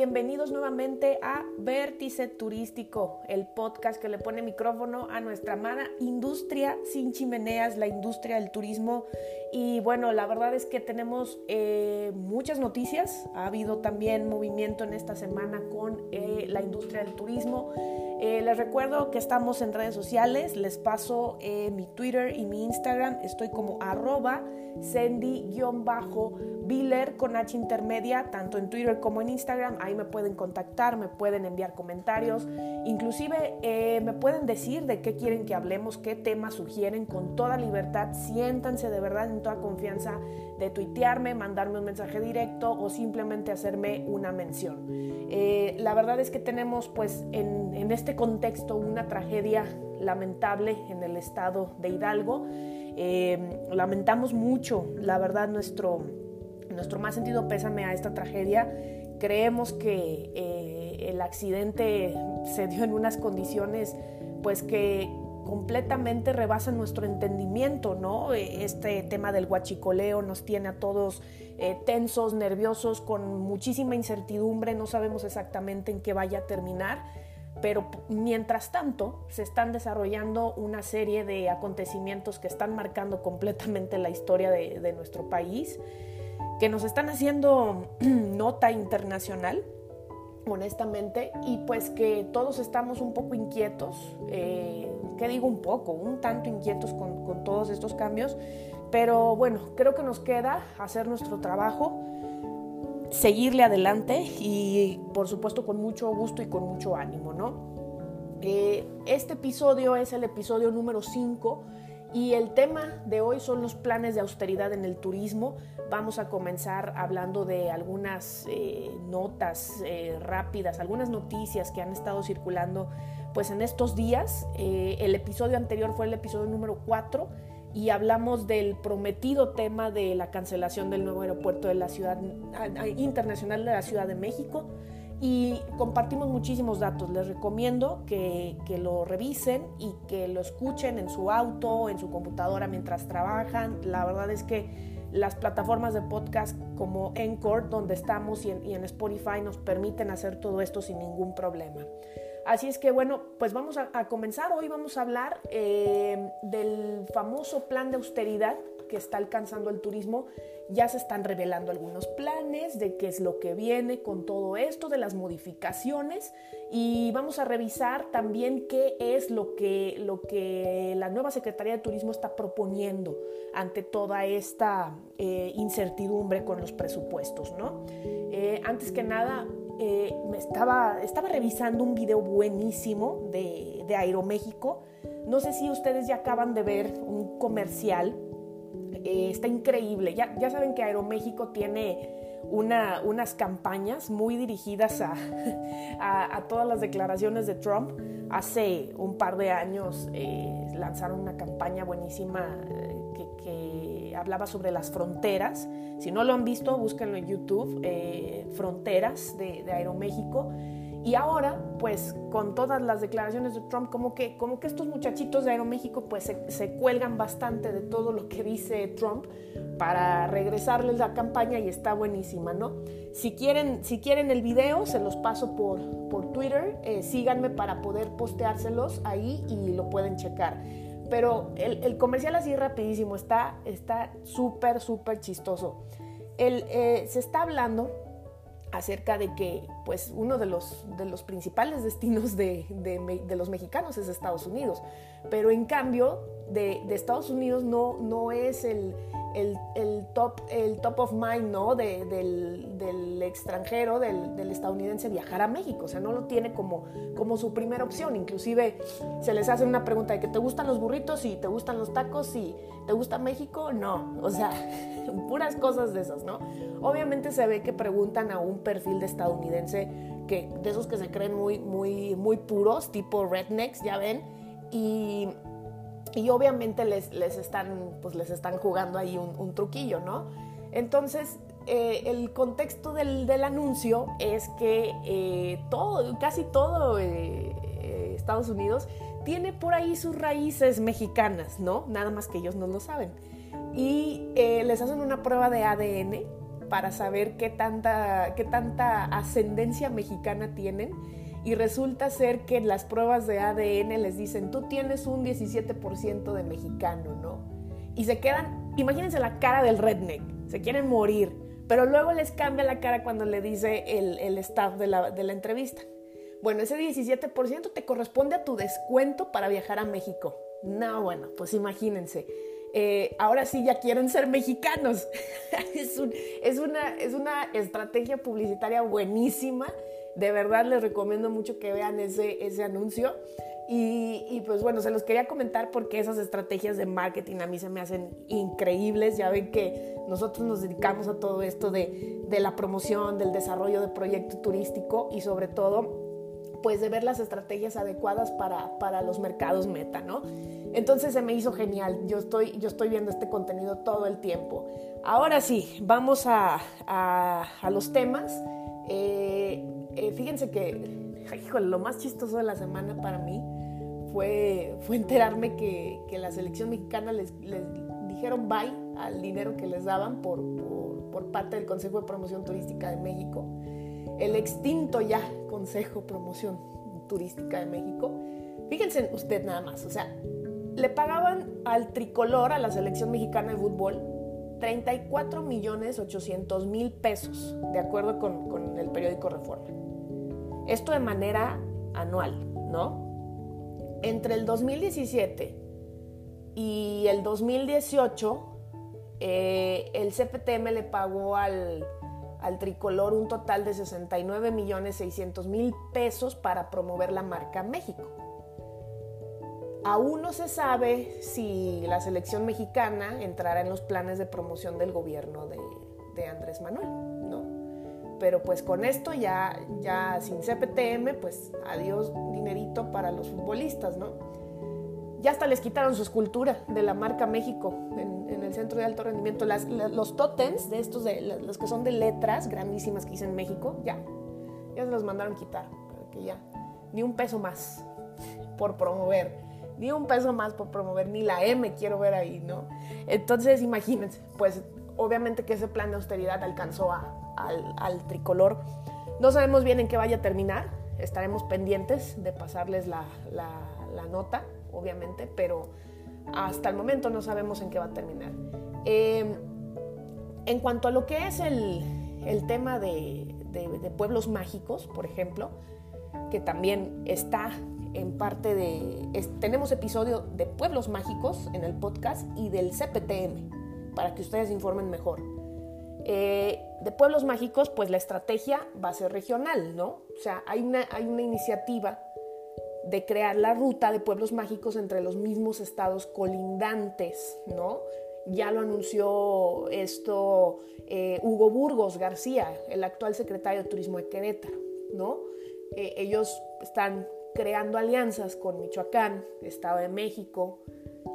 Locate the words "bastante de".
217.16-217.80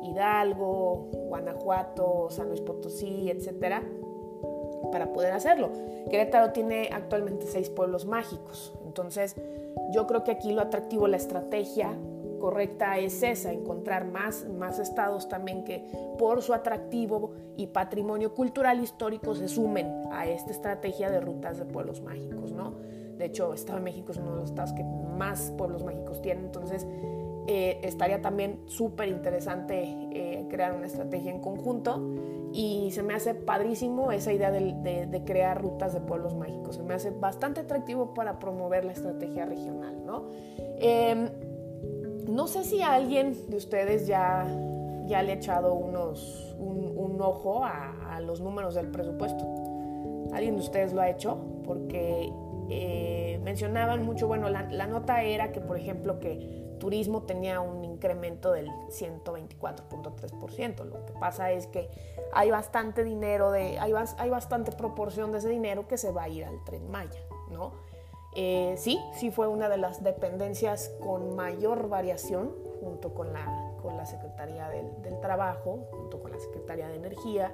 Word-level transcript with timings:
Hidalgo, 0.03 1.09
Guanajuato, 1.27 2.29
San 2.29 2.47
Luis 2.47 2.61
Potosí, 2.61 3.29
etcétera, 3.29 3.83
para 4.91 5.11
poder 5.11 5.33
hacerlo. 5.33 5.71
Querétaro 6.09 6.53
tiene 6.53 6.89
actualmente 6.91 7.45
seis 7.47 7.69
pueblos 7.69 8.05
mágicos, 8.05 8.73
entonces 8.85 9.35
yo 9.91 10.07
creo 10.07 10.23
que 10.23 10.31
aquí 10.31 10.51
lo 10.51 10.61
atractivo, 10.61 11.07
la 11.07 11.17
estrategia 11.17 11.97
correcta 12.39 12.97
es 12.99 13.23
esa, 13.23 13.51
encontrar 13.51 14.05
más, 14.05 14.47
más 14.47 14.79
estados 14.79 15.27
también 15.27 15.63
que 15.63 15.85
por 16.17 16.41
su 16.41 16.53
atractivo 16.53 17.31
y 17.57 17.67
patrimonio 17.67 18.33
cultural 18.33 18.81
histórico 18.81 19.33
se 19.35 19.47
sumen 19.47 19.87
a 20.11 20.27
esta 20.27 20.51
estrategia 20.51 21.09
de 21.09 21.21
rutas 21.21 21.57
de 21.57 21.65
pueblos 21.65 22.01
mágicos, 22.01 22.51
¿no? 22.51 22.75
De 23.17 23.25
hecho, 23.25 23.53
Estado 23.53 23.79
de 23.79 23.85
México 23.85 24.11
es 24.11 24.17
uno 24.17 24.31
de 24.31 24.41
los 24.41 24.49
estados 24.49 24.73
que 24.73 24.83
más 24.83 25.51
pueblos 25.57 25.83
mágicos 25.83 26.21
tienen, 26.21 26.45
entonces 26.45 26.85
eh, 27.47 27.79
estaría 27.83 28.21
también 28.21 28.59
súper 28.65 29.07
interesante 29.07 29.83
eh, 30.11 30.45
crear 30.49 30.73
una 30.73 30.87
estrategia 30.87 31.31
en 31.31 31.39
conjunto 31.39 32.01
y 32.55 32.89
se 32.91 33.03
me 33.03 33.13
hace 33.13 33.35
padrísimo 33.35 34.13
esa 34.13 34.31
idea 34.31 34.49
de, 34.49 35.21
crear 35.25 35.61
rutas 35.61 35.93
de 35.93 35.99
pueblos 35.99 36.35
mágicos. 36.35 36.77
Se 36.77 36.83
me 36.83 36.93
hace 36.93 37.11
bastante 37.11 37.59
atractivo 37.59 38.13
para 38.13 38.39
promover 38.39 38.85
la 38.85 38.93
estrategia 38.93 39.45
regional, 39.45 40.05
¿no? 40.05 40.29
Em, 40.79 41.29
no 42.29 42.47
sé 42.47 42.63
si 42.63 42.81
alguien 42.81 43.35
de 43.49 43.57
ustedes 43.57 44.07
ya, 44.07 44.47
ya 45.05 45.21
le 45.21 45.33
ha 45.33 45.35
echado 45.35 45.73
unos, 45.73 46.55
un, 46.57 47.19
ojo 47.19 47.63
a, 47.65 48.19
los 48.21 48.39
números 48.39 48.75
del 48.75 48.87
presupuesto. 48.87 49.45
¿Alguien 50.33 50.55
de 50.55 50.61
ustedes 50.61 50.93
lo 50.93 51.01
ha 51.01 51.09
hecho? 51.09 51.37
Porque 51.65 52.31
eh, 52.69 53.39
mencionaban 53.43 54.05
mucho, 54.05 54.27
bueno, 54.27 54.49
la, 54.49 54.63
la 54.71 54.87
nota 54.87 55.23
era 55.23 55.51
que, 55.51 55.59
por 55.59 55.77
ejemplo, 55.77 56.19
que 56.19 56.64
turismo 56.77 57.23
tenía 57.23 57.59
un 57.59 57.83
incremento 57.83 58.51
del 58.51 58.69
124.3%. 58.89 60.85
Lo 60.85 61.05
que 61.05 61.13
pasa 61.13 61.51
es 61.51 61.67
que 61.67 61.89
hay 62.33 62.51
bastante 62.51 63.03
dinero, 63.03 63.51
de, 63.51 63.79
hay, 63.79 63.93
hay, 64.17 64.29
bastante 64.29 64.71
proporción 64.71 65.31
de 65.31 65.39
ese 65.39 65.49
dinero 65.49 65.87
que 65.87 65.97
se 65.97 66.11
va 66.11 66.23
a 66.23 66.29
ir 66.29 66.45
al 66.45 66.63
tren 66.63 66.89
Maya, 66.89 67.19
¿no? 67.49 67.73
Eh, 68.35 68.75
sí, 68.77 68.99
sí 69.13 69.31
fue 69.31 69.47
una 69.47 69.69
de 69.69 69.77
las 69.77 70.03
dependencias 70.03 70.91
con 71.01 71.35
mayor 71.35 71.87
variación 71.87 72.53
junto 72.81 73.13
con 73.13 73.31
la, 73.31 73.73
con 73.81 73.95
la 73.95 74.05
Secretaría 74.05 74.67
del, 74.69 75.19
Trabajo, 75.21 75.87
junto 75.91 76.21
con 76.21 76.31
la 76.31 76.39
Secretaría 76.39 76.87
de 76.89 76.95
Energía, 76.95 77.53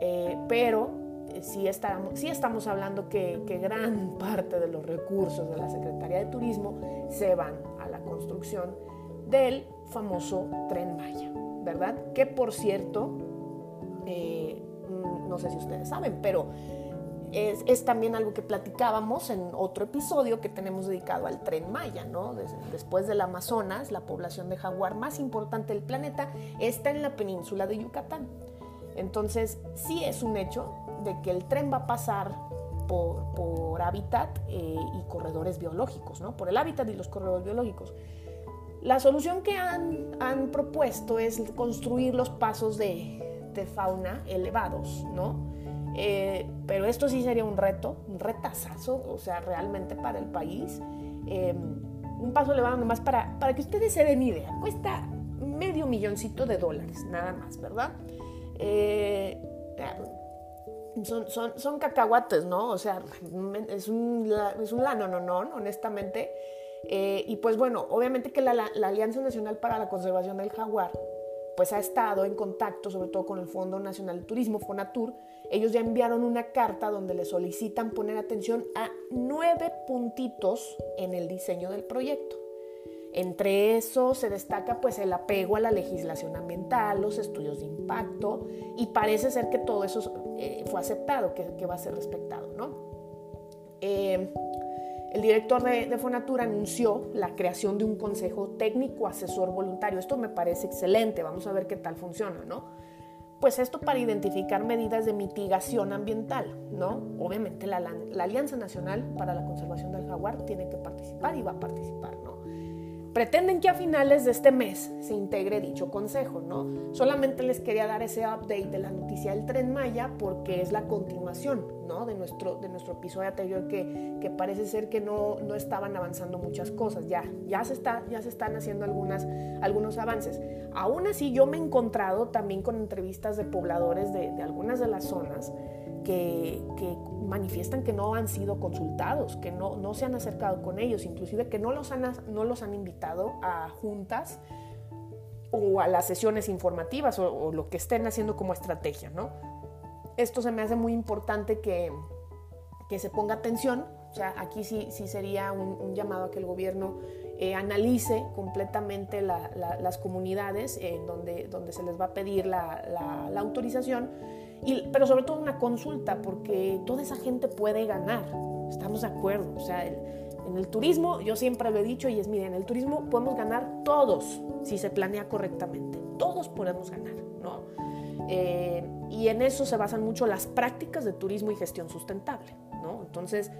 eh, 0.00 0.36
pero 0.48 1.09
sí 1.42 1.66
estamos, 1.66 2.22
estamos 2.22 2.66
hablando 2.66 3.08
que, 3.08 3.42
gran 3.60 4.16
parte 4.18 4.58
de 4.58 4.68
los 4.68 4.84
recursos 4.84 5.48
de 5.50 5.56
la 5.56 5.68
Secretaría 5.68 6.18
de 6.18 6.26
Turismo 6.26 6.78
se 7.08 7.34
van 7.34 7.54
a 7.80 7.88
la 7.88 8.00
construcción 8.00 8.74
del 9.28 9.66
famoso 9.86 10.46
tren 10.68 10.96
Maya, 10.96 11.30
¿verdad? 11.64 12.12
Que 12.14 12.26
por 12.26 12.52
cierto, 12.52 13.10
eh, 14.06 14.62
mm, 14.88 15.28
no 15.28 15.38
sé 15.38 15.50
si 15.50 15.56
ustedes 15.56 15.88
saben, 15.88 16.18
pero 16.22 16.46
es, 17.32 17.84
también 17.84 18.16
algo 18.16 18.34
que 18.34 18.42
platicábamos 18.42 19.30
en 19.30 19.50
otro 19.52 19.84
episodio 19.84 20.40
que 20.40 20.48
tenemos 20.48 20.86
dedicado 20.86 21.26
al 21.26 21.42
tren 21.44 21.70
Maya, 21.70 22.04
¿no? 22.04 22.34
después 22.72 23.06
del 23.06 23.20
Amazonas, 23.20 23.92
la 23.92 24.00
población 24.00 24.48
de 24.48 24.56
jaguar 24.56 24.96
más 24.96 25.20
importante 25.20 25.72
del 25.72 25.82
planeta 25.82 26.32
está 26.58 26.90
en 26.90 27.02
la 27.02 27.16
península 27.16 27.66
de 27.66 27.78
Yucatán. 27.78 28.26
Entonces, 28.96 29.58
sí 29.76 30.04
es 30.04 30.22
un 30.22 30.36
hecho 30.36 30.74
de 31.04 31.20
que 31.22 31.30
el 31.30 31.44
tren 31.44 31.72
va 31.72 31.78
a 31.78 31.86
pasar 31.86 32.32
por, 32.88 33.80
hábitat 33.82 34.38
eh, 34.48 34.76
y 34.94 35.08
corredores 35.08 35.58
biológicos, 35.58 36.20
¿no? 36.20 36.36
Por 36.36 36.48
el 36.48 36.56
hábitat 36.56 36.88
y 36.90 36.94
los 36.94 37.08
corredores 37.08 37.44
biológicos. 37.44 37.94
La 38.82 39.00
solución 39.00 39.42
que 39.42 39.56
han, 39.56 40.50
propuesto 40.52 41.18
es 41.18 41.42
construir 41.56 42.14
los 42.14 42.30
pasos 42.30 42.76
de, 42.78 43.50
de 43.54 43.66
fauna 43.66 44.22
elevados, 44.26 45.04
¿no? 45.14 45.34
Eh, 45.96 46.48
pero 46.66 46.84
esto 46.84 47.08
sí 47.08 47.22
sería 47.22 47.44
un 47.44 47.56
reto, 47.56 47.96
un 48.08 48.18
retazazo, 48.18 49.02
o 49.08 49.18
sea, 49.18 49.40
realmente 49.40 49.96
para 49.96 50.18
el 50.18 50.26
país. 50.26 50.80
Eh, 51.26 51.54
un 52.18 52.32
paso 52.32 52.52
elevado 52.52 52.76
nomás 52.76 53.00
para, 53.00 53.38
para 53.38 53.54
que 53.54 53.62
ustedes 53.62 53.92
se 53.92 54.04
den 54.04 54.22
idea. 54.22 54.50
Cuesta 54.60 55.02
medio 55.40 55.86
milloncito 55.86 56.46
de 56.46 56.58
dólares, 56.58 57.04
nada 57.10 57.32
más, 57.32 57.58
¿verdad? 57.60 57.92
Eh, 58.58 59.38
son, 61.02 61.28
son, 61.28 61.58
son, 61.58 61.78
cacahuates, 61.78 62.44
¿no? 62.44 62.70
O 62.70 62.78
sea, 62.78 63.02
es 63.68 63.88
un, 63.88 64.32
es 64.62 64.72
un 64.72 64.82
no, 64.82 65.20
no, 65.20 65.38
honestamente. 65.54 66.32
y 66.84 67.36
pues 67.36 67.56
bueno, 67.56 67.86
obviamente 67.90 68.32
que 68.32 68.40
la, 68.40 68.54
la 68.54 68.88
Alianza 68.88 69.20
Nacional 69.20 69.58
para 69.58 69.78
la 69.78 69.88
Conservación 69.88 70.38
del 70.38 70.50
Jaguar 70.50 70.90
pues 71.60 71.74
ha 71.74 71.78
estado 71.78 72.24
en 72.24 72.34
contacto 72.34 72.90
sobre 72.90 73.10
todo 73.10 73.26
con 73.26 73.38
el 73.38 73.46
Fondo 73.46 73.78
Nacional 73.78 74.20
de 74.20 74.24
Turismo, 74.24 74.60
Fonatur. 74.60 75.12
Ellos 75.50 75.72
ya 75.72 75.80
enviaron 75.80 76.24
una 76.24 76.52
carta 76.52 76.90
donde 76.90 77.12
le 77.12 77.26
solicitan 77.26 77.90
poner 77.90 78.16
atención 78.16 78.64
a 78.74 78.88
nueve 79.10 79.70
puntitos 79.86 80.78
en 80.96 81.12
el 81.12 81.28
diseño 81.28 81.70
del 81.70 81.84
proyecto. 81.84 82.36
Entre 83.12 83.76
eso 83.76 84.14
se 84.14 84.30
destaca 84.30 84.80
pues 84.80 84.98
el 84.98 85.12
apego 85.12 85.56
a 85.56 85.60
la 85.60 85.70
legislación 85.70 86.34
ambiental, 86.34 87.02
los 87.02 87.18
estudios 87.18 87.60
de 87.60 87.66
impacto 87.66 88.46
y 88.78 88.86
parece 88.86 89.30
ser 89.30 89.50
que 89.50 89.58
todo 89.58 89.84
eso 89.84 90.00
eh, 90.40 90.64
fue 90.66 90.80
aceptado, 90.80 91.34
que, 91.34 91.66
va 91.66 91.74
a 91.74 91.78
ser 91.78 91.94
respetado, 91.94 92.48
¿no? 92.56 92.70
Eh, 93.82 94.32
el 95.12 95.22
director 95.22 95.62
de, 95.62 95.98
Fonatura 95.98 96.44
anunció 96.44 97.10
la 97.12 97.34
creación 97.34 97.76
de 97.78 97.84
un 97.84 97.96
consejo 97.96 98.50
técnico 98.50 99.06
asesor 99.06 99.50
voluntario. 99.50 99.98
Esto 99.98 100.16
me 100.16 100.28
parece 100.28 100.68
excelente, 100.68 101.22
vamos 101.22 101.46
a 101.46 101.52
ver 101.52 101.66
qué 101.66 101.76
tal 101.76 101.96
funciona, 101.96 102.44
¿no? 102.46 102.64
Pues 103.40 103.58
esto 103.58 103.80
para 103.80 103.98
identificar 103.98 104.64
medidas 104.64 105.04
de 105.04 105.12
mitigación 105.12 105.92
ambiental, 105.92 106.56
¿no? 106.70 107.02
Obviamente 107.18 107.66
la, 107.66 107.80
la 107.80 108.24
Alianza 108.24 108.56
Nacional 108.56 109.14
para 109.18 109.34
la 109.34 109.44
Conservación 109.44 109.92
del 109.92 110.06
Jaguar 110.06 110.42
tiene 110.42 110.68
que 110.68 110.76
participar 110.76 111.36
y 111.36 111.42
va 111.42 111.52
a 111.52 111.60
participar, 111.60 112.16
¿no? 112.24 112.29
Pretenden 113.12 113.60
que 113.60 113.68
a 113.68 113.74
finales 113.74 114.24
de 114.24 114.30
este 114.30 114.52
mes 114.52 114.92
se 115.00 115.14
integre 115.14 115.60
dicho 115.60 115.90
consejo, 115.90 116.40
¿no? 116.40 116.94
Solamente 116.94 117.42
les 117.42 117.60
quería 117.60 117.88
dar 117.88 118.02
ese 118.02 118.20
update 118.20 118.66
de 118.66 118.78
la 118.78 118.90
noticia 118.90 119.34
del 119.34 119.46
tren 119.46 119.72
Maya 119.72 120.12
porque 120.16 120.62
es 120.62 120.70
la 120.70 120.82
continuación, 120.82 121.66
¿no? 121.88 122.06
De 122.06 122.14
nuestro, 122.14 122.56
de 122.56 122.68
nuestro 122.68 122.94
episodio 122.94 123.28
anterior 123.28 123.66
que, 123.66 124.16
que 124.20 124.30
parece 124.30 124.64
ser 124.64 124.88
que 124.88 125.00
no, 125.00 125.38
no, 125.40 125.56
estaban 125.56 125.96
avanzando 125.96 126.38
muchas 126.38 126.70
cosas. 126.70 127.08
Ya, 127.08 127.24
ya, 127.46 127.64
se, 127.64 127.72
está, 127.72 128.04
ya 128.08 128.22
se 128.22 128.28
están 128.28 128.54
haciendo 128.54 128.84
algunas, 128.84 129.26
algunos 129.60 129.98
avances. 129.98 130.40
Aún 130.72 131.08
así, 131.08 131.32
yo 131.32 131.46
me 131.46 131.56
he 131.56 131.60
encontrado 131.60 132.28
también 132.28 132.62
con 132.62 132.76
entrevistas 132.76 133.36
de 133.36 133.44
pobladores 133.44 134.12
de, 134.12 134.30
de 134.30 134.42
algunas 134.42 134.78
de 134.78 134.86
las 134.86 135.04
zonas 135.04 135.52
que, 136.04 136.62
manifiestan 137.30 137.84
que 137.84 137.92
no 137.92 138.16
han 138.16 138.26
sido 138.26 138.58
consultados, 138.58 139.36
que 139.36 139.52
no, 139.52 139.76
no, 139.76 139.94
se 139.94 140.04
han 140.04 140.16
acercado 140.16 140.62
con 140.62 140.80
ellos, 140.80 141.04
inclusive 141.04 141.48
que 141.48 141.60
no 141.60 141.70
los, 141.70 141.92
han, 141.92 142.12
no 142.28 142.44
los 142.44 142.62
han 142.62 142.74
invitado 142.74 143.34
a 143.40 143.68
juntas 143.68 144.40
o 145.52 145.80
a 145.80 145.86
las 145.86 146.06
sesiones 146.06 146.48
informativas 146.48 147.20
o, 147.20 147.52
lo 147.52 147.70
que 147.70 147.76
estén 147.76 148.06
haciendo 148.06 148.36
como 148.36 148.52
estrategia, 148.52 149.10
¿no? 149.10 149.30
Esto 150.16 150.42
se 150.42 150.50
me 150.50 150.62
hace 150.62 150.74
muy 150.74 150.92
importante 150.92 151.60
que, 151.60 151.92
que 152.88 152.98
se 152.98 153.10
ponga 153.10 153.34
atención, 153.34 153.86
o 154.10 154.14
sea, 154.14 154.34
aquí 154.36 154.64
sí, 154.64 154.88
sí 154.90 155.06
sería 155.06 155.52
un, 155.52 155.94
llamado 155.94 156.24
a 156.24 156.30
que 156.32 156.40
el 156.40 156.46
gobierno 156.46 156.98
eh, 157.38 157.54
analice 157.54 158.24
completamente 158.34 159.22
las 159.22 159.98
comunidades 159.98 160.78
en 160.82 161.06
donde, 161.06 161.46
donde 161.46 161.72
se 161.72 161.84
les 161.84 161.98
va 161.98 162.06
a 162.06 162.12
pedir 162.12 162.44
la, 162.44 163.28
la 163.32 163.40
autorización 163.40 164.10
pero 164.92 165.06
sobre 165.06 165.22
todo 165.22 165.40
una 165.40 165.58
consulta, 165.58 166.20
porque 166.22 166.80
toda 166.86 167.02
esa 167.02 167.16
gente 167.16 167.48
puede 167.48 167.86
ganar, 167.86 168.24
estamos 168.68 169.00
de 169.00 169.06
acuerdo. 169.08 169.54
O 169.56 169.60
sea, 169.60 169.86
en 169.86 170.56
el 170.56 170.68
turismo, 170.68 171.20
yo 171.20 171.36
siempre 171.36 171.70
lo 171.70 171.78
he 171.78 171.82
dicho 171.82 172.08
y 172.08 172.18
es, 172.18 172.28
miren, 172.28 172.48
en 172.48 172.54
el 172.54 172.64
turismo 172.64 173.08
podemos 173.08 173.36
ganar 173.36 173.82
todos 173.84 174.40
si 174.62 174.78
se 174.78 174.90
planea 174.90 175.28
correctamente, 175.28 175.98
todos 176.18 176.48
podemos 176.48 176.90
ganar, 176.90 177.14
¿no? 177.42 177.60
Eh, 178.28 178.84
y 179.10 179.28
en 179.28 179.42
eso 179.42 179.64
se 179.64 179.76
basan 179.76 180.02
mucho 180.02 180.26
las 180.26 180.46
prácticas 180.46 181.04
de 181.04 181.12
turismo 181.12 181.50
y 181.50 181.56
gestión 181.56 181.88
sustentable, 181.88 182.54
¿no? 182.82 183.02
Entonces, 183.02 183.50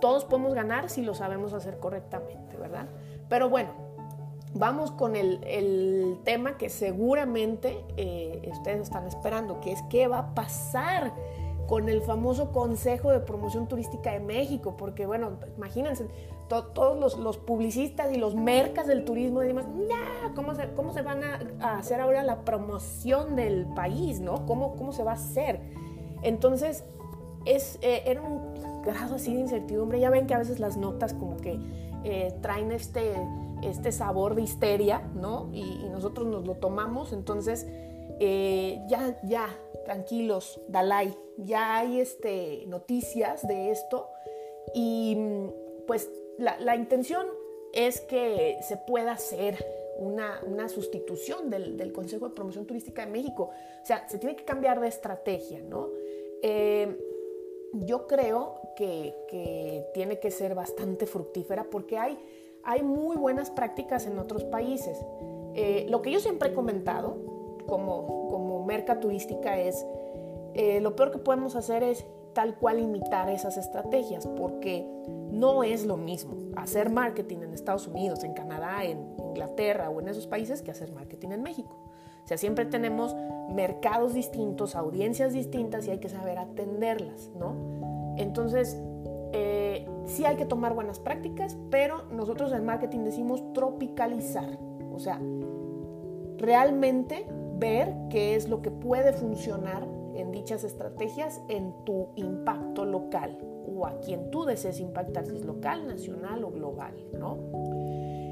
todos 0.00 0.24
podemos 0.24 0.54
ganar 0.54 0.90
si 0.90 1.02
lo 1.02 1.14
sabemos 1.14 1.52
hacer 1.52 1.78
correctamente, 1.78 2.56
¿verdad? 2.56 2.86
Pero 3.28 3.48
bueno, 3.48 3.70
vamos 4.54 4.90
con 4.90 5.16
el, 5.16 6.18
tema 6.24 6.56
que 6.56 6.68
seguramente 6.68 7.84
eh, 7.96 8.48
ustedes 8.52 8.82
están 8.82 9.06
esperando, 9.06 9.60
que 9.60 9.72
es 9.72 9.82
qué 9.90 10.06
va 10.08 10.18
a 10.18 10.34
pasar 10.34 11.12
con 11.66 11.88
el 11.88 12.02
famoso 12.02 12.52
Consejo 12.52 13.10
de 13.10 13.20
Promoción 13.20 13.66
Turística 13.66 14.12
de 14.12 14.20
México, 14.20 14.76
porque 14.76 15.06
bueno, 15.06 15.32
imagínense, 15.56 16.06
todos 16.48 17.18
los, 17.18 17.38
publicistas 17.38 18.12
y 18.12 18.18
los 18.18 18.34
mercas 18.34 18.86
del 18.86 19.04
turismo 19.04 19.40
decimos, 19.40 19.64
ya, 19.88 20.34
¿cómo 20.34 20.54
se, 20.54 20.68
cómo 20.74 20.92
se 20.92 21.00
van 21.00 21.22
a, 21.24 21.78
hacer 21.78 22.00
ahora 22.00 22.22
la 22.22 22.44
promoción 22.44 23.36
del 23.36 23.66
país, 23.74 24.20
¿no? 24.20 24.44
¿Cómo, 24.44 24.76
cómo 24.76 24.92
se 24.92 25.02
va 25.02 25.12
a 25.12 25.14
hacer? 25.14 25.60
Entonces, 26.22 26.84
es, 27.46 27.78
eh, 27.80 28.02
era 28.06 28.20
un 28.20 28.82
grado 28.82 29.14
así 29.14 29.32
de 29.32 29.40
incertidumbre, 29.40 29.98
ya 29.98 30.10
ven 30.10 30.26
que 30.26 30.34
a 30.34 30.38
veces 30.38 30.60
las 30.60 30.76
notas 30.76 31.14
como 31.14 31.38
que 31.38 31.58
eh, 32.04 32.34
traen 32.42 32.72
este 32.72 33.14
este 33.62 33.92
sabor 33.92 34.34
de 34.34 34.42
histeria, 34.42 35.00
¿no? 35.14 35.50
Y, 35.52 35.88
nosotros 35.90 36.26
nos 36.26 36.46
lo 36.46 36.54
tomamos, 36.54 37.12
entonces 37.12 37.66
eh, 38.18 38.80
ya, 38.88 39.20
ya, 39.24 39.48
tranquilos, 39.84 40.60
Dalai, 40.68 41.16
ya 41.36 41.76
hay 41.76 42.00
este, 42.00 42.64
noticias 42.66 43.46
de 43.46 43.70
esto 43.70 44.08
y 44.74 45.16
pues 45.86 46.10
la, 46.38 46.76
intención 46.76 47.26
es 47.72 48.00
que 48.00 48.58
se 48.62 48.76
pueda 48.76 49.12
hacer 49.12 49.64
una, 49.98 50.68
sustitución 50.68 51.50
del, 51.50 51.92
Consejo 51.92 52.28
de 52.28 52.34
Promoción 52.34 52.66
Turística 52.66 53.04
de 53.04 53.12
México. 53.12 53.50
O 53.82 53.86
sea, 53.86 54.08
se 54.08 54.18
tiene 54.18 54.36
que 54.36 54.44
cambiar 54.44 54.80
de 54.80 54.88
estrategia, 54.88 55.60
¿no? 55.62 55.90
Eh, 56.42 56.98
yo 57.74 58.06
creo 58.06 58.60
que, 58.76 59.14
que, 59.28 59.86
tiene 59.94 60.18
que 60.18 60.30
ser 60.30 60.54
bastante 60.54 61.06
fructífera 61.06 61.64
porque 61.64 61.98
hay 61.98 62.18
hay 62.64 62.82
muy 62.82 63.16
buenas 63.16 63.50
prácticas 63.50 64.06
en 64.06 64.18
otros 64.18 64.44
países. 64.44 64.98
Eh, 65.54 65.86
lo 65.90 66.02
que 66.02 66.10
yo 66.10 66.20
siempre 66.20 66.50
he 66.50 66.52
comentado 66.54 67.16
como, 67.66 68.28
como 68.28 68.64
merca 68.64 69.00
turística 69.00 69.58
es, 69.58 69.86
eh, 70.54 70.80
lo 70.80 70.96
peor 70.96 71.10
que 71.10 71.18
podemos 71.18 71.56
hacer 71.56 71.82
es 71.82 72.06
tal 72.32 72.56
cual 72.56 72.78
imitar 72.78 73.28
esas 73.28 73.56
estrategias, 73.56 74.26
porque 74.26 74.86
no 75.30 75.64
es 75.64 75.84
lo 75.84 75.96
mismo 75.96 76.36
hacer 76.56 76.90
marketing 76.90 77.38
en 77.42 77.52
Estados 77.52 77.86
Unidos, 77.86 78.24
en 78.24 78.32
Canadá, 78.32 78.84
en 78.84 79.14
Inglaterra 79.18 79.90
o 79.90 80.00
en 80.00 80.08
esos 80.08 80.26
países 80.26 80.62
que 80.62 80.70
hacer 80.70 80.92
marketing 80.92 81.30
en 81.32 81.42
México. 81.42 81.76
O 82.24 82.28
sea, 82.28 82.38
siempre 82.38 82.64
tenemos 82.66 83.14
mercados 83.50 84.14
distintos, 84.14 84.76
audiencias 84.76 85.32
distintas 85.32 85.86
y 85.86 85.90
hay 85.90 85.98
que 85.98 86.08
saber 86.08 86.38
atenderlas, 86.38 87.30
¿no? 87.36 88.14
Entonces, 88.16 88.80
sí 90.12 90.24
hay 90.24 90.36
que 90.36 90.44
tomar 90.44 90.74
buenas 90.74 91.00
prácticas, 91.00 91.56
pero 91.70 92.04
nosotros 92.12 92.52
en 92.52 92.64
marketing 92.64 93.00
decimos 93.00 93.42
tropicalizar. 93.52 94.58
O 94.92 94.98
sea, 94.98 95.20
realmente 96.38 97.26
ver 97.58 97.94
qué 98.10 98.34
es 98.34 98.48
lo 98.48 98.62
que 98.62 98.70
puede 98.70 99.12
funcionar 99.12 99.86
en 100.14 100.30
dichas 100.30 100.64
estrategias 100.64 101.40
en 101.48 101.72
tu 101.84 102.08
impacto 102.16 102.84
local 102.84 103.38
o 103.66 103.86
a 103.86 104.00
quien 104.00 104.30
tú 104.30 104.44
desees 104.44 104.80
impactar, 104.80 105.24
si 105.24 105.36
es 105.36 105.44
local, 105.44 105.86
nacional 105.86 106.44
o 106.44 106.50
global, 106.50 106.94
¿no? 107.18 107.38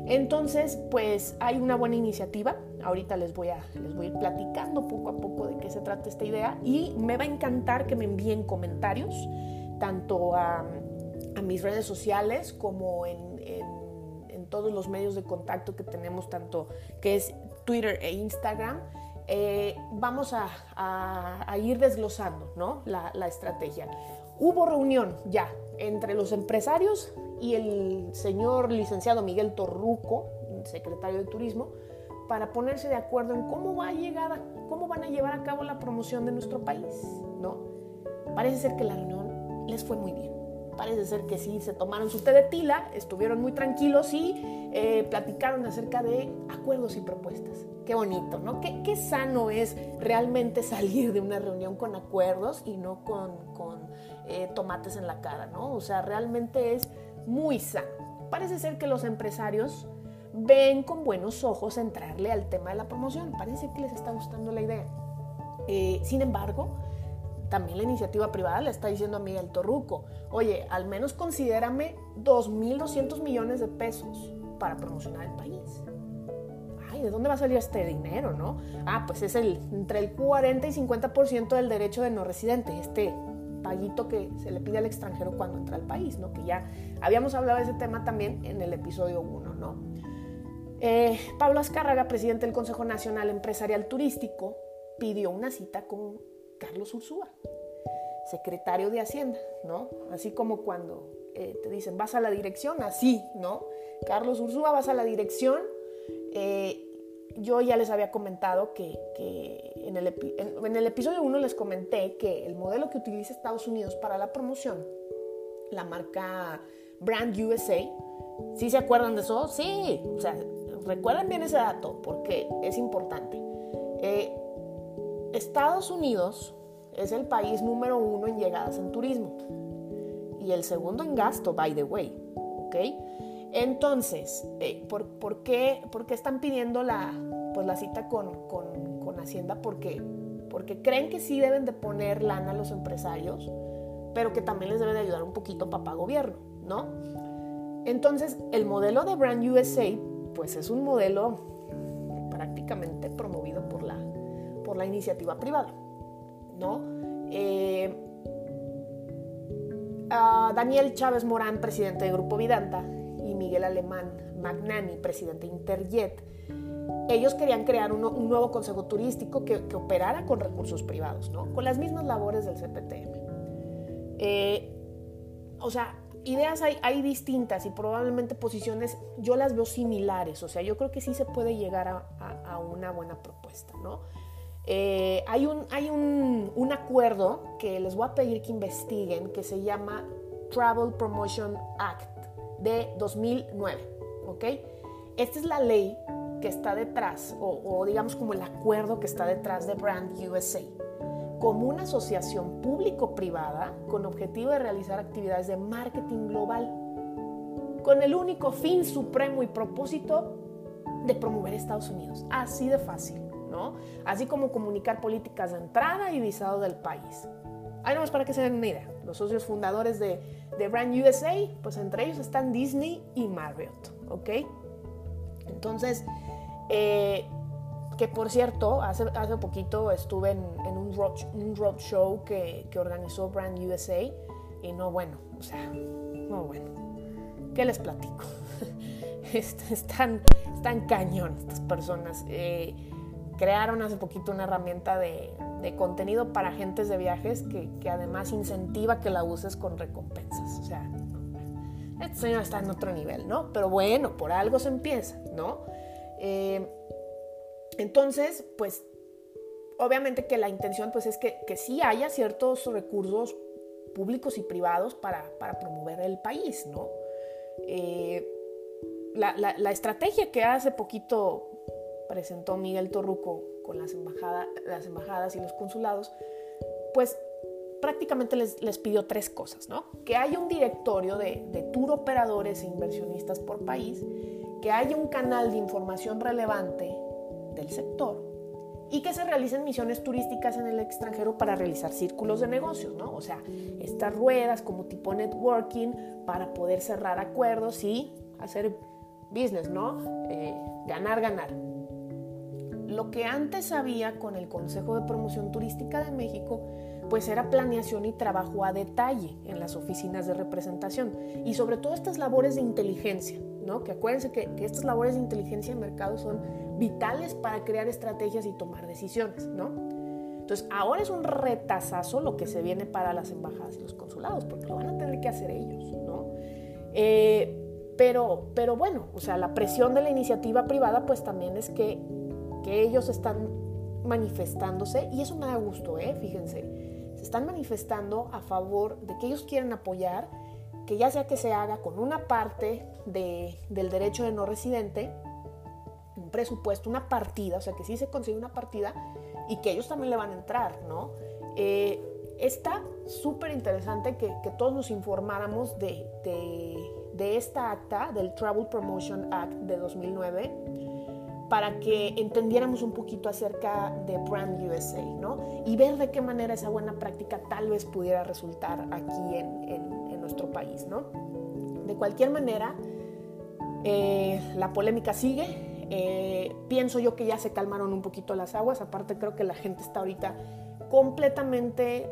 Entonces, 0.06 0.76
pues 0.90 1.36
hay 1.40 1.58
una 1.58 1.76
buena 1.76 1.94
iniciativa. 1.94 2.56
Ahorita 2.82 3.16
les 3.16 3.32
voy, 3.32 3.48
a, 3.48 3.60
les 3.80 3.94
voy 3.94 4.06
a 4.06 4.08
ir 4.08 4.18
platicando 4.18 4.88
poco 4.88 5.10
a 5.10 5.16
poco 5.16 5.46
de 5.46 5.58
qué 5.58 5.70
se 5.70 5.80
trata 5.80 6.08
esta 6.08 6.24
idea 6.24 6.58
y 6.64 6.94
me 6.98 7.16
va 7.16 7.24
a 7.24 7.26
encantar 7.28 7.86
que 7.86 7.94
me 7.94 8.04
envíen 8.04 8.42
comentarios 8.42 9.14
tanto 9.78 10.34
a 10.34 10.64
a 11.36 11.42
mis 11.42 11.62
redes 11.62 11.86
sociales 11.86 12.52
como 12.52 13.06
en, 13.06 13.30
todos 14.48 14.72
los 14.72 14.88
medios 14.88 15.14
de 15.14 15.22
contacto 15.22 15.76
que 15.76 15.84
tenemos, 15.84 16.28
tanto 16.28 16.66
que 17.00 17.14
es 17.14 17.32
Twitter 17.64 18.00
e 18.02 18.10
Instagram. 18.10 18.80
Eh, 19.28 19.76
vamos 19.92 20.34
a, 20.34 20.48
ir 21.56 21.78
desglosando 21.78 22.52
¿no? 22.56 22.82
la, 22.84 23.28
estrategia. 23.28 23.88
hubo 24.40 24.66
reunión 24.66 25.16
ya 25.26 25.48
entre 25.78 26.14
los 26.14 26.32
empresarios 26.32 27.12
y 27.40 27.54
el 27.54 28.08
señor 28.12 28.72
licenciado 28.72 29.22
Miguel 29.22 29.54
Torruco, 29.54 30.26
secretario 30.64 31.20
de 31.20 31.26
Turismo, 31.26 31.68
para 32.28 32.52
ponerse 32.52 32.88
de 32.88 32.96
acuerdo 32.96 33.34
en 33.34 33.48
cómo 33.48 33.76
va 33.76 33.88
a 33.88 34.40
cómo 34.68 34.88
van 34.88 35.04
a 35.04 35.08
llevar 35.08 35.34
a 35.34 35.42
cabo 35.42 35.64
la 35.64 35.78
promoción 35.78 36.26
de 36.26 36.32
nuestro 36.32 36.64
país, 36.64 36.86
¿no? 37.40 37.56
Parece 38.34 38.58
ser 38.58 38.76
que 38.76 38.84
la 38.84 38.94
reunión 38.94 39.66
les 39.66 39.84
fue 39.84 39.96
muy 39.96 40.12
bien. 40.12 40.29
Parece 40.80 41.04
ser 41.04 41.26
que 41.26 41.36
sí, 41.36 41.60
se 41.60 41.74
tomaron 41.74 42.08
su 42.08 42.20
té 42.20 42.32
de 42.32 42.42
tila, 42.44 42.90
estuvieron 42.94 43.38
muy 43.38 43.52
tranquilos 43.52 44.14
y 44.14 44.40
eh, 44.72 45.06
platicaron 45.10 45.66
acerca 45.66 46.02
de 46.02 46.32
acuerdos 46.48 46.96
y 46.96 47.02
propuestas. 47.02 47.66
Qué 47.84 47.94
bonito, 47.94 48.38
¿no? 48.38 48.62
Qué, 48.62 48.80
qué, 48.82 48.96
sano 48.96 49.50
es 49.50 49.76
realmente 49.98 50.62
salir 50.62 51.12
de 51.12 51.20
una 51.20 51.38
reunión 51.38 51.76
con 51.76 51.94
acuerdos 51.94 52.62
y 52.64 52.78
no 52.78 53.04
con, 53.04 53.52
con 53.52 53.90
eh, 54.26 54.50
tomates 54.54 54.96
en 54.96 55.06
la 55.06 55.20
cara, 55.20 55.48
¿no? 55.48 55.74
O 55.74 55.82
sea, 55.82 56.00
realmente 56.00 56.72
es 56.72 56.88
muy 57.26 57.58
sano. 57.58 58.28
Parece 58.30 58.58
ser 58.58 58.78
que 58.78 58.86
los 58.86 59.04
empresarios 59.04 59.86
ven 60.32 60.82
con 60.82 61.04
buenos 61.04 61.44
ojos 61.44 61.76
entrarle 61.76 62.32
al 62.32 62.48
tema 62.48 62.70
de 62.70 62.76
la 62.76 62.88
promoción. 62.88 63.32
Parece 63.32 63.70
que 63.74 63.82
les 63.82 63.92
está 63.92 64.12
gustando 64.12 64.50
la 64.50 64.62
idea. 64.62 64.86
Eh, 65.68 66.00
sin 66.04 66.22
embargo, 66.22 66.70
también 67.50 67.78
la 67.78 67.84
iniciativa 67.84 68.32
privada 68.32 68.60
le 68.60 68.70
está 68.70 68.88
diciendo 68.88 69.18
a 69.18 69.20
Miguel 69.20 69.50
Torruco, 69.50 70.06
oye, 70.30 70.66
al 70.70 70.86
menos 70.86 71.12
considérame 71.12 71.96
2.200 72.16 73.22
millones 73.22 73.60
de 73.60 73.68
pesos 73.68 74.32
para 74.58 74.76
promocionar 74.76 75.26
el 75.26 75.32
país. 75.32 75.82
Ay, 76.90 77.02
¿de 77.02 77.10
dónde 77.10 77.28
va 77.28 77.34
a 77.34 77.38
salir 77.38 77.56
este 77.56 77.84
dinero, 77.84 78.32
no? 78.32 78.58
Ah, 78.86 79.04
pues 79.06 79.22
es 79.22 79.34
el, 79.34 79.60
entre 79.72 79.98
el 79.98 80.12
40 80.12 80.68
y 80.68 80.70
50% 80.70 81.48
del 81.48 81.68
derecho 81.68 82.02
de 82.02 82.10
no 82.10 82.24
residente, 82.24 82.78
este 82.78 83.14
paguito 83.62 84.08
que 84.08 84.30
se 84.38 84.50
le 84.50 84.60
pide 84.60 84.78
al 84.78 84.86
extranjero 84.86 85.32
cuando 85.36 85.58
entra 85.58 85.76
al 85.76 85.82
país, 85.82 86.18
¿no? 86.18 86.32
Que 86.32 86.44
ya 86.44 86.70
habíamos 87.00 87.34
hablado 87.34 87.58
de 87.58 87.64
ese 87.64 87.74
tema 87.74 88.04
también 88.04 88.44
en 88.44 88.62
el 88.62 88.72
episodio 88.72 89.20
1, 89.20 89.54
¿no? 89.54 89.76
Eh, 90.80 91.18
Pablo 91.38 91.60
Azcárraga, 91.60 92.08
presidente 92.08 92.46
del 92.46 92.54
Consejo 92.54 92.84
Nacional 92.84 93.28
Empresarial 93.28 93.86
Turístico, 93.86 94.56
pidió 94.98 95.30
una 95.30 95.50
cita 95.50 95.86
con 95.86 96.29
Carlos 96.60 96.94
Ursúa, 96.94 97.28
secretario 98.30 98.90
de 98.90 99.00
Hacienda, 99.00 99.38
¿no? 99.64 99.88
Así 100.12 100.30
como 100.30 100.62
cuando 100.62 101.10
eh, 101.34 101.58
te 101.62 101.70
dicen, 101.70 101.96
vas 101.96 102.14
a 102.14 102.20
la 102.20 102.30
dirección, 102.30 102.82
así, 102.82 103.24
¿no? 103.34 103.66
Carlos 104.06 104.40
Ursúa, 104.40 104.70
vas 104.70 104.88
a 104.88 104.94
la 104.94 105.04
dirección. 105.04 105.60
Eh, 106.32 106.86
yo 107.36 107.60
ya 107.60 107.76
les 107.76 107.90
había 107.90 108.10
comentado 108.10 108.74
que, 108.74 108.98
en, 109.76 109.96
el 109.96 110.86
episodio 110.86 111.22
1 111.22 111.38
les 111.38 111.54
comenté 111.54 112.16
que 112.16 112.46
el 112.46 112.54
modelo 112.54 112.90
que 112.90 112.98
utiliza 112.98 113.32
Estados 113.32 113.66
Unidos 113.68 113.94
para 113.96 114.18
la 114.18 114.32
promoción, 114.32 114.84
la 115.70 115.84
marca 115.84 116.60
Brand 116.98 117.38
USA, 117.38 117.78
¿sí 118.56 118.68
se 118.68 118.76
acuerdan 118.76 119.14
de 119.14 119.22
eso? 119.22 119.48
Sí, 119.48 120.02
o 120.04 120.20
sea, 120.20 120.36
recuerden 120.84 121.28
bien 121.28 121.42
ese 121.42 121.56
dato 121.56 122.02
porque 122.02 122.48
es 122.62 122.76
importante. 122.76 123.40
Eh, 124.02 124.39
Estados 125.32 125.90
Unidos 125.90 126.54
es 126.96 127.12
el 127.12 127.26
país 127.26 127.62
número 127.62 127.98
uno 127.98 128.26
en 128.26 128.38
llegadas 128.38 128.78
en 128.78 128.90
turismo 128.92 129.36
y 130.40 130.52
el 130.52 130.64
segundo 130.64 131.04
en 131.04 131.14
gasto, 131.14 131.54
by 131.54 131.74
the 131.74 131.84
way. 131.84 132.16
¿Ok? 132.34 132.76
Entonces, 133.52 134.46
eh, 134.60 134.86
¿por, 134.88 135.42
qué, 135.42 135.82
¿por, 135.90 136.06
qué, 136.06 136.14
están 136.14 136.40
pidiendo 136.40 136.82
la, 136.82 137.12
pues, 137.54 137.66
la 137.66 137.76
cita 137.76 138.08
con, 138.08 138.48
con, 138.48 139.00
con 139.00 139.18
Hacienda? 139.18 139.60
Porque, 139.60 140.00
porque 140.48 140.82
creen 140.82 141.10
que 141.10 141.18
sí 141.18 141.40
deben 141.40 141.64
de 141.64 141.72
poner 141.72 142.22
lana 142.22 142.52
a 142.52 142.54
los 142.54 142.70
empresarios, 142.70 143.50
pero 144.14 144.32
que 144.32 144.40
también 144.40 144.70
les 144.70 144.80
debe 144.80 144.92
de 144.92 145.00
ayudar 145.00 145.22
un 145.22 145.32
poquito 145.32 145.68
papá 145.68 145.94
gobierno, 145.94 146.36
¿no? 146.64 146.86
Entonces, 147.86 148.38
el 148.52 148.66
modelo 148.66 149.04
de 149.04 149.16
Brand 149.16 149.44
USA, 149.44 149.90
pues 150.34 150.54
es 150.54 150.70
un 150.70 150.84
modelo 150.84 151.38
prácticamente 152.30 153.10
promovido 153.10 153.39
la 154.80 154.86
iniciativa 154.86 155.38
privada, 155.38 155.72
¿no? 156.58 156.80
Eh, 157.30 157.94
Daniel 160.10 160.94
Chávez 160.94 161.24
Morán, 161.24 161.60
presidente 161.60 162.04
de 162.04 162.12
Grupo 162.12 162.36
Vidanta, 162.36 162.84
y 163.24 163.34
Miguel 163.34 163.64
Alemán 163.64 164.10
Magnani, 164.40 164.96
presidente 164.96 165.46
de 165.46 165.52
Interjet, 165.52 166.24
ellos 167.08 167.34
querían 167.34 167.64
crear 167.64 167.92
un, 167.92 168.00
nuevo 168.28 168.50
consejo 168.50 168.86
turístico 168.86 169.44
que, 169.44 169.56
operara 169.74 170.26
con 170.26 170.40
recursos 170.40 170.82
privados, 170.82 171.30
¿no? 171.30 171.52
con 171.52 171.64
las 171.64 171.78
mismas 171.78 172.04
labores 172.04 172.44
del 172.44 172.54
CPTM. 172.56 173.10
Eh, 174.18 174.76
o 175.60 175.70
sea, 175.70 175.94
ideas 176.24 176.62
hay, 176.62 177.02
distintas 177.02 177.66
y 177.66 177.70
probablemente 177.70 178.34
posiciones 178.34 178.98
yo 179.18 179.36
las 179.36 179.54
veo 179.54 179.64
similares, 179.64 180.42
o 180.42 180.48
sea, 180.48 180.62
yo 180.62 180.76
creo 180.76 180.90
que 180.90 181.00
sí 181.00 181.14
se 181.14 181.24
puede 181.24 181.56
llegar 181.56 181.88
a 181.88 182.58
una 182.58 182.90
buena 182.90 183.22
propuesta, 183.22 183.72
¿no? 183.82 184.00
Eh, 184.66 185.24
hay 185.26 185.46
un, 185.46 185.66
hay 185.70 185.90
un, 185.90 186.52
un, 186.54 186.72
acuerdo 186.72 187.56
que 187.58 187.80
les 187.80 187.96
voy 187.96 188.06
a 188.06 188.14
pedir 188.14 188.42
que 188.42 188.52
investiguen 188.52 189.32
que 189.32 189.42
se 189.42 189.62
llama 189.62 190.04
Travel 190.50 190.92
Promotion 190.94 191.56
Act 191.78 192.26
de 192.58 192.88
2009. 192.98 193.80
¿ok? 194.26 194.44
Esta 195.16 195.38
es 195.38 195.44
la 195.44 195.60
ley 195.60 195.96
que 196.40 196.48
está 196.48 196.74
detrás, 196.74 197.36
o, 197.40 197.60
o 197.64 197.84
digamos 197.84 198.16
como 198.16 198.32
el 198.32 198.42
acuerdo 198.42 199.00
que 199.00 199.06
está 199.06 199.26
detrás 199.26 199.66
de 199.66 199.74
Brand 199.74 200.18
USA, 200.18 200.60
como 201.38 201.68
una 201.68 201.82
asociación 201.82 202.60
público-privada 202.62 203.74
con 203.88 204.06
objetivo 204.06 204.50
de 204.50 204.58
realizar 204.58 204.98
actividades 204.98 205.48
de 205.48 205.56
marketing 205.56 206.28
global, 206.28 206.70
con 207.82 208.02
el 208.02 208.14
único 208.14 208.52
fin 208.52 208.84
supremo 208.84 209.42
y 209.42 209.46
propósito 209.46 210.36
de 211.06 211.14
promover 211.14 211.54
Estados 211.54 211.90
Unidos. 211.90 212.24
Así 212.30 212.68
de 212.68 212.78
fácil. 212.78 213.29
Así 214.04 214.26
como 214.26 214.50
comunicar 214.52 215.00
políticas 215.00 215.52
de 215.52 215.58
entrada 215.58 216.12
y 216.12 216.20
visado 216.20 216.60
del 216.60 216.74
país. 216.74 217.28
Ahí 217.82 217.94
nomás 217.94 218.10
para 218.10 218.24
que 218.24 218.32
se 218.32 218.42
den 218.42 218.54
una 218.54 218.66
idea. 218.66 218.88
Los 219.04 219.16
socios 219.16 219.44
fundadores 219.44 219.98
de, 219.98 220.20
Brand 220.70 220.94
USA, 220.94 221.34
pues 221.62 221.76
entre 221.78 222.04
ellos 222.04 222.18
están 222.18 222.52
Disney 222.52 223.02
y 223.14 223.28
Marriott, 223.28 223.92
¿ok? 224.10 224.28
Entonces, 225.46 226.04
eh, 226.68 227.24
que 227.96 228.08
por 228.08 228.30
cierto, 228.30 228.82
hace, 228.82 229.04
hace 229.14 229.36
poquito 229.38 229.90
estuve 229.90 230.32
en, 230.32 230.38
un, 230.38 230.92
road, 230.94 231.12
un 231.32 231.56
roadshow 231.56 232.24
que, 232.24 232.66
que 232.70 232.78
organizó 232.78 233.30
Brand 233.30 233.58
USA 233.58 234.02
y 234.62 234.72
no, 234.72 234.90
bueno, 234.90 235.16
o 235.38 235.42
sea, 235.42 235.70
no, 235.70 236.44
bueno, 236.44 236.66
¿qué 237.54 237.64
les 237.64 237.78
platico? 237.78 238.24
están, 239.32 240.20
están 240.54 240.86
cañón 240.86 241.36
estas 241.38 241.60
personas. 241.60 242.24
Eh, 242.28 242.74
crearon 243.40 243.80
hace 243.80 243.96
poquito 243.96 244.32
una 244.32 244.44
herramienta 244.44 244.98
de, 244.98 245.30
contenido 245.78 246.30
para 246.30 246.48
agentes 246.48 246.90
de 246.90 246.98
viajes 246.98 247.42
que, 247.80 247.88
además 247.88 248.32
incentiva 248.32 249.00
que 249.00 249.08
la 249.08 249.24
uses 249.24 249.56
con 249.56 249.78
recompensas. 249.78 250.60
O 250.60 250.64
sea, 250.64 250.86
este 252.02 252.18
señor 252.18 252.42
está 252.42 252.58
en 252.58 252.68
otro 252.68 252.92
nivel, 252.92 253.26
¿no? 253.26 253.50
Pero 253.54 253.70
bueno, 253.70 254.18
por 254.18 254.30
algo 254.30 254.58
se 254.58 254.68
empieza, 254.68 255.16
¿no? 255.32 255.64
Eh, 256.18 256.68
entonces, 257.78 258.44
pues, 258.58 258.84
obviamente 259.78 260.26
que 260.26 260.36
la 260.36 260.50
intención 260.50 260.92
pues 260.92 261.06
es 261.06 261.16
que, 261.16 261.38
que 261.46 261.56
sí 261.56 261.80
haya 261.80 262.10
ciertos 262.10 262.66
recursos 262.66 263.34
públicos 263.94 264.36
y 264.36 264.42
privados 264.42 264.94
para, 264.94 265.24
promover 265.58 266.00
el 266.00 266.18
país, 266.18 266.66
¿no? 266.66 266.90
Eh, 267.66 268.22
la, 269.14 269.34
la, 269.34 269.70
estrategia 269.70 270.30
que 270.30 270.44
hace 270.44 270.70
poquito 270.70 271.49
presentó 272.10 272.56
Miguel 272.56 272.90
Torruco 272.90 273.44
con 273.64 273.78
las, 273.78 273.94
las 274.66 274.84
embajadas 274.84 275.36
y 275.36 275.40
los 275.40 275.52
consulados, 275.52 276.12
pues 276.92 277.16
prácticamente 277.80 278.34
les, 278.34 278.60
les, 278.62 278.78
pidió 278.78 279.06
tres 279.06 279.30
cosas, 279.30 279.68
¿no? 279.68 279.84
Que 280.04 280.16
haya 280.16 280.38
un 280.38 280.48
directorio 280.48 281.16
de, 281.16 281.46
de 281.52 281.62
tour 281.62 281.92
operadores 281.92 282.62
e 282.62 282.66
inversionistas 282.66 283.38
por 283.38 283.64
país, 283.64 284.04
que 284.60 284.72
haya 284.72 284.96
un 284.96 285.06
canal 285.06 285.52
de 285.52 285.56
información 285.56 286.20
relevante 286.20 286.92
del 287.54 287.70
sector 287.70 288.30
y 288.90 289.02
que 289.02 289.14
se 289.14 289.24
realicen 289.24 289.62
misiones 289.62 290.02
turísticas 290.02 290.56
en 290.56 290.66
el 290.66 290.80
extranjero 290.80 291.38
para 291.38 291.54
realizar 291.54 291.92
círculos 291.92 292.40
de 292.40 292.48
negocios, 292.48 292.92
¿no? 292.94 293.14
O 293.14 293.20
sea, 293.20 293.40
estas 293.78 294.12
ruedas 294.14 294.62
como 294.62 294.86
tipo 294.86 295.14
networking 295.14 295.92
para 296.26 296.52
poder 296.54 296.80
cerrar 296.80 297.20
acuerdos 297.20 297.84
y 297.84 298.12
hacer 298.40 298.76
business, 299.30 299.70
¿no? 299.70 300.02
Eh, 300.28 300.54
ganar, 300.88 301.20
ganar. 301.20 301.69
Lo 302.90 303.12
que 303.12 303.24
antes 303.24 303.70
había 303.70 304.18
con 304.18 304.34
el 304.34 304.48
Consejo 304.48 304.96
de 304.96 305.06
Promoción 305.06 305.52
Turística 305.52 306.04
de 306.04 306.10
México, 306.10 306.60
pues 307.08 307.28
era 307.28 307.48
planeación 307.48 308.04
y 308.04 308.12
trabajo 308.12 308.64
a 308.64 308.72
detalle 308.72 309.36
en 309.46 309.60
las 309.60 309.76
oficinas 309.76 310.26
de 310.26 310.34
representación 310.34 311.12
y 311.44 311.54
sobre 311.54 311.76
todo 311.76 311.94
estas 311.94 312.18
labores 312.18 312.56
de 312.56 312.62
inteligencia, 312.62 313.38
¿no? 313.64 313.84
Que 313.84 313.92
acuérdense 313.92 314.32
que, 314.32 314.48
estas 314.58 314.82
labores 314.82 315.14
de 315.14 315.20
inteligencia 315.20 315.72
de 315.72 315.80
mercado 315.80 316.18
son 316.18 316.40
vitales 316.78 317.34
para 317.34 317.62
crear 317.64 317.86
estrategias 317.86 318.44
y 318.44 318.52
tomar 318.52 318.88
decisiones, 318.88 319.46
¿no? 319.46 319.70
Entonces, 320.40 320.66
ahora 320.72 321.00
es 321.00 321.10
un 321.10 321.22
retazazo 321.22 322.20
lo 322.20 322.36
que 322.36 322.48
se 322.48 322.60
viene 322.60 322.86
para 322.86 323.12
las 323.12 323.30
embajadas 323.30 323.76
y 323.76 323.82
los 323.82 323.94
consulados, 323.94 324.46
porque 324.46 324.66
lo 324.66 324.74
van 324.74 324.88
a 324.88 324.98
tener 324.98 325.20
que 325.20 325.28
hacer 325.28 325.52
ellos, 325.52 325.92
¿no? 326.04 326.26
Eh, 326.92 327.56
pero, 327.96 328.46
pero 328.54 328.76
bueno, 328.76 329.08
o 329.12 329.20
sea, 329.20 329.36
la 329.36 329.52
presión 329.52 329.94
de 329.94 330.00
la 330.00 330.08
iniciativa 330.08 330.66
privada, 330.66 331.04
pues 331.04 331.22
también 331.22 331.58
es 331.58 331.68
que, 331.68 332.02
que 332.70 332.82
ellos 332.82 333.08
están 333.08 333.48
manifestándose, 334.04 335.08
y 335.12 335.22
eso 335.22 335.34
me 335.34 335.46
da 335.46 335.56
gusto, 335.56 335.98
¿eh? 335.98 336.14
fíjense, 336.20 336.60
se 337.16 337.22
están 337.22 337.44
manifestando 337.44 338.28
a 338.32 338.38
favor 338.42 339.00
de 339.00 339.18
que 339.18 339.26
ellos 339.26 339.42
quieren 339.42 339.72
apoyar, 339.72 340.28
que 340.86 340.96
ya 340.96 341.10
sea 341.10 341.26
que 341.26 341.36
se 341.36 341.52
haga 341.52 341.78
con 341.78 341.98
una 341.98 342.28
parte 342.28 342.86
de, 343.06 343.58
del 343.70 343.90
derecho 343.90 344.22
de 344.22 344.30
no 344.30 344.46
residente, 344.46 345.12
un 346.16 346.30
presupuesto, 346.30 346.88
una 346.88 347.08
partida, 347.08 347.56
o 347.56 347.60
sea, 347.60 347.72
que 347.72 347.82
sí 347.82 347.96
se 347.96 348.06
consigue 348.06 348.38
una 348.38 348.52
partida 348.52 348.94
y 349.48 349.56
que 349.56 349.72
ellos 349.72 349.88
también 349.88 350.10
le 350.10 350.16
van 350.16 350.30
a 350.30 350.34
entrar, 350.34 350.80
¿no? 350.86 351.10
Eh, 351.56 352.00
está 352.38 352.84
súper 353.06 353.50
interesante 353.50 354.16
que, 354.16 354.32
que, 354.44 354.50
todos 354.50 354.72
nos 354.72 354.92
informáramos 354.92 355.76
de, 355.80 356.06
de, 356.22 356.78
de 357.14 357.36
esta 357.36 357.72
acta, 357.72 358.12
del 358.12 358.32
Travel 358.36 358.68
Promotion 358.68 359.34
Act 359.34 359.54
de 359.54 359.76
2009, 359.76 360.99
para 361.50 361.80
que 361.80 362.14
entendiéramos 362.16 362.80
un 362.80 362.92
poquito 362.92 363.28
acerca 363.28 363.90
de 364.06 364.16
Brand 364.18 364.62
USA, 364.62 365.02
¿no? 365.02 365.62
Y 365.66 365.76
ver 365.76 365.98
de 365.98 366.12
qué 366.12 366.20
manera 366.20 366.54
esa 366.54 366.68
buena 366.68 366.92
práctica 366.92 367.40
tal 367.50 367.68
vez 367.68 367.84
pudiera 367.84 368.22
resultar 368.22 368.86
aquí 368.92 369.34
en, 369.34 369.90
nuestro 370.20 370.52
país, 370.52 370.86
¿no? 370.86 371.06
De 371.86 371.94
cualquier 371.94 372.30
manera, 372.30 372.76
eh, 373.82 374.40
la 374.56 374.72
polémica 374.72 375.12
sigue. 375.12 375.88
Eh, 375.90 376.54
pienso 376.68 377.00
yo 377.00 377.16
que 377.16 377.26
ya 377.26 377.36
se 377.36 377.52
calmaron 377.52 377.92
un 377.92 378.00
poquito 378.00 378.36
las 378.36 378.54
aguas. 378.54 378.80
Aparte, 378.80 379.18
creo 379.18 379.34
que 379.34 379.42
la 379.42 379.54
gente 379.54 379.82
está 379.82 380.00
ahorita 380.00 380.36
completamente 380.88 382.08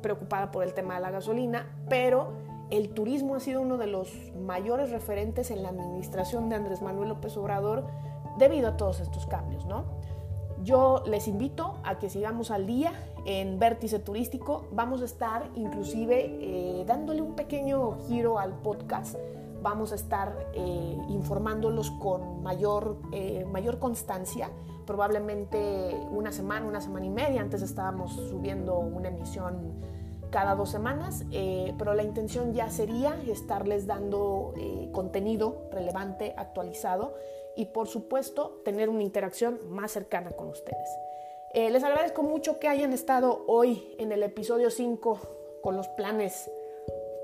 preocupada 0.00 0.50
por 0.50 0.64
el 0.64 0.72
tema 0.72 0.94
de 0.94 1.00
la 1.00 1.10
gasolina, 1.10 1.66
pero 1.90 2.28
el 2.70 2.90
turismo 2.90 3.34
ha 3.34 3.40
sido 3.40 3.60
uno 3.60 3.76
de 3.76 3.86
los 3.86 4.10
mayores 4.34 4.90
referentes 4.90 5.50
en 5.50 5.62
la 5.62 5.70
administración 5.70 6.48
de 6.48 6.56
Andrés 6.56 6.80
Manuel 6.80 7.10
López 7.10 7.36
Obrador 7.36 7.84
debido 8.38 8.68
a 8.68 8.76
todos 8.76 9.00
estos 9.00 9.26
cambios, 9.26 9.66
¿no? 9.66 9.84
Yo 10.64 11.02
les 11.06 11.28
invito 11.28 11.78
a 11.84 11.98
que 11.98 12.10
sigamos 12.10 12.50
al 12.50 12.66
día 12.66 12.92
en 13.24 13.58
Vértice 13.58 13.98
Turístico. 14.00 14.66
Vamos 14.72 15.02
a 15.02 15.04
estar 15.04 15.50
inclusive 15.54 16.36
eh, 16.40 16.84
dándole 16.86 17.22
un 17.22 17.36
pequeño 17.36 17.98
giro 18.08 18.38
al 18.38 18.54
podcast. 18.54 19.16
Vamos 19.62 19.92
a 19.92 19.94
estar 19.94 20.50
eh, 20.54 20.98
informándolos 21.08 21.90
con 21.92 22.42
mayor, 22.42 22.98
eh, 23.12 23.44
mayor 23.50 23.78
constancia, 23.78 24.50
probablemente 24.86 25.96
una 26.10 26.32
semana, 26.32 26.66
una 26.66 26.80
semana 26.80 27.06
y 27.06 27.10
media. 27.10 27.40
Antes 27.40 27.62
estábamos 27.62 28.12
subiendo 28.12 28.78
una 28.78 29.08
emisión 29.08 29.80
cada 30.30 30.54
dos 30.54 30.68
semanas, 30.68 31.24
pero 31.78 31.94
la 31.94 32.02
intención 32.02 32.52
ya 32.52 32.68
sería 32.68 33.16
estarles 33.26 33.86
dando 33.86 34.52
contenido 34.92 35.70
relevante, 35.72 36.34
actualizado 36.36 37.14
y 37.58 37.64
por 37.64 37.88
supuesto 37.88 38.60
tener 38.64 38.88
una 38.88 39.02
interacción 39.02 39.58
más 39.68 39.90
cercana 39.90 40.30
con 40.30 40.46
ustedes. 40.46 40.88
Eh, 41.52 41.70
les 41.70 41.82
agradezco 41.82 42.22
mucho 42.22 42.60
que 42.60 42.68
hayan 42.68 42.92
estado 42.92 43.44
hoy 43.48 43.96
en 43.98 44.12
el 44.12 44.22
episodio 44.22 44.70
5 44.70 45.18
con 45.60 45.76
los 45.76 45.88
planes 45.88 46.48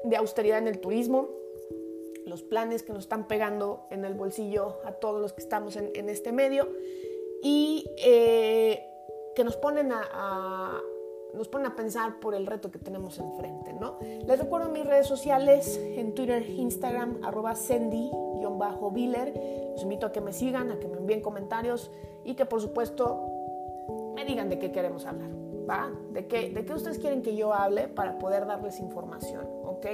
de 0.03 0.17
austeridad 0.17 0.59
en 0.59 0.67
el 0.67 0.81
turismo, 0.81 1.29
los 2.27 2.43
planes 2.43 2.83
que 2.83 2.93
nos 2.93 3.05
están 3.05 3.29
pegando 3.29 3.87
en 3.91 4.05
el 4.05 4.15
bolsillo 4.15 4.81
a 4.85 4.93
todos 4.93 5.21
los 5.21 5.33
que 5.33 5.41
estamos 5.41 5.77
en, 5.77 6.09
este 6.09 6.33
medio 6.33 6.69
y 7.41 7.89
que 7.97 9.45
nos 9.45 9.57
ponen 9.57 9.93
a 9.93 10.83
nos 11.35 11.49
ponen 11.49 11.67
a 11.67 11.77
pensar 11.77 12.21
por 12.21 12.35
el 12.35 12.47
reto 12.47 12.71
que 12.71 12.79
tenemos 12.79 13.19
enfrente, 13.19 13.73
¿no? 13.73 13.99
Les 14.01 14.39
recuerdo 14.39 14.69
mis 14.69 14.87
redes 14.87 15.07
sociales, 15.07 15.79
en 15.79 16.15
Twitter, 16.15 16.49
Instagram, 16.49 17.21
arroba 17.23 17.55
Sandy-Biller. 17.55 19.73
Los 19.73 19.83
invito 19.83 20.07
a 20.07 20.13
que 20.13 20.21
me 20.21 20.33
sigan, 20.33 20.71
a 20.71 20.79
que 20.79 20.89
me 20.89 20.99
envíen 20.99 21.21
comentarios 21.21 21.91
y 22.25 22.35
que 22.35 22.47
por 22.47 22.61
supuesto 22.61 23.31
me 24.15 24.25
digan 24.25 24.49
de 24.49 24.59
qué 24.59 24.71
queremos 24.71 25.07
hablar, 25.07 25.31
¿va? 25.69 25.91
De 26.13 26.27
qué, 26.27 26.51
de 26.51 26.65
qué 26.65 26.73
ustedes 26.73 26.99
quieren 26.99 27.23
que 27.23 27.35
yo 27.35 27.53
hable 27.53 27.89
para 27.89 28.19
poder 28.19 28.47
darles 28.47 28.79
información, 28.79 29.47
¿ok? 29.65 29.87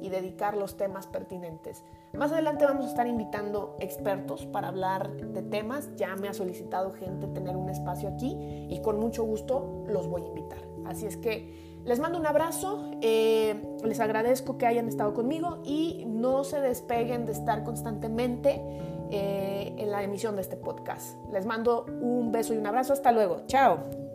Y 0.00 0.08
dedicar 0.08 0.56
los 0.56 0.76
temas 0.76 1.06
pertinentes. 1.06 1.84
Más 2.14 2.32
adelante 2.32 2.64
vamos 2.64 2.86
a 2.86 2.88
estar 2.88 3.06
invitando 3.06 3.76
expertos 3.80 4.46
para 4.46 4.68
hablar 4.68 5.12
de 5.12 5.42
temas. 5.42 5.94
Ya 5.96 6.16
me 6.16 6.28
ha 6.28 6.34
solicitado 6.34 6.94
gente 6.94 7.26
tener 7.28 7.56
un 7.56 7.68
espacio 7.68 8.08
aquí 8.08 8.34
y 8.70 8.80
con 8.80 8.98
mucho 8.98 9.24
gusto 9.24 9.84
los 9.86 10.08
voy 10.08 10.22
a 10.22 10.26
invitar. 10.26 10.65
Así 10.88 11.06
es 11.06 11.16
que 11.16 11.80
les 11.84 12.00
mando 12.00 12.18
un 12.18 12.26
abrazo, 12.26 12.90
eh, 13.00 13.62
les 13.84 14.00
agradezco 14.00 14.58
que 14.58 14.66
hayan 14.66 14.88
estado 14.88 15.14
conmigo 15.14 15.62
y 15.64 16.04
no 16.06 16.42
se 16.42 16.60
despeguen 16.60 17.26
de 17.26 17.32
estar 17.32 17.62
constantemente 17.62 18.60
eh, 19.10 19.74
en 19.78 19.92
la 19.92 20.02
emisión 20.02 20.34
de 20.34 20.42
este 20.42 20.56
podcast. 20.56 21.16
Les 21.32 21.46
mando 21.46 21.86
un 22.00 22.32
beso 22.32 22.54
y 22.54 22.56
un 22.56 22.66
abrazo. 22.66 22.92
Hasta 22.92 23.12
luego. 23.12 23.42
Chao. 23.46 24.05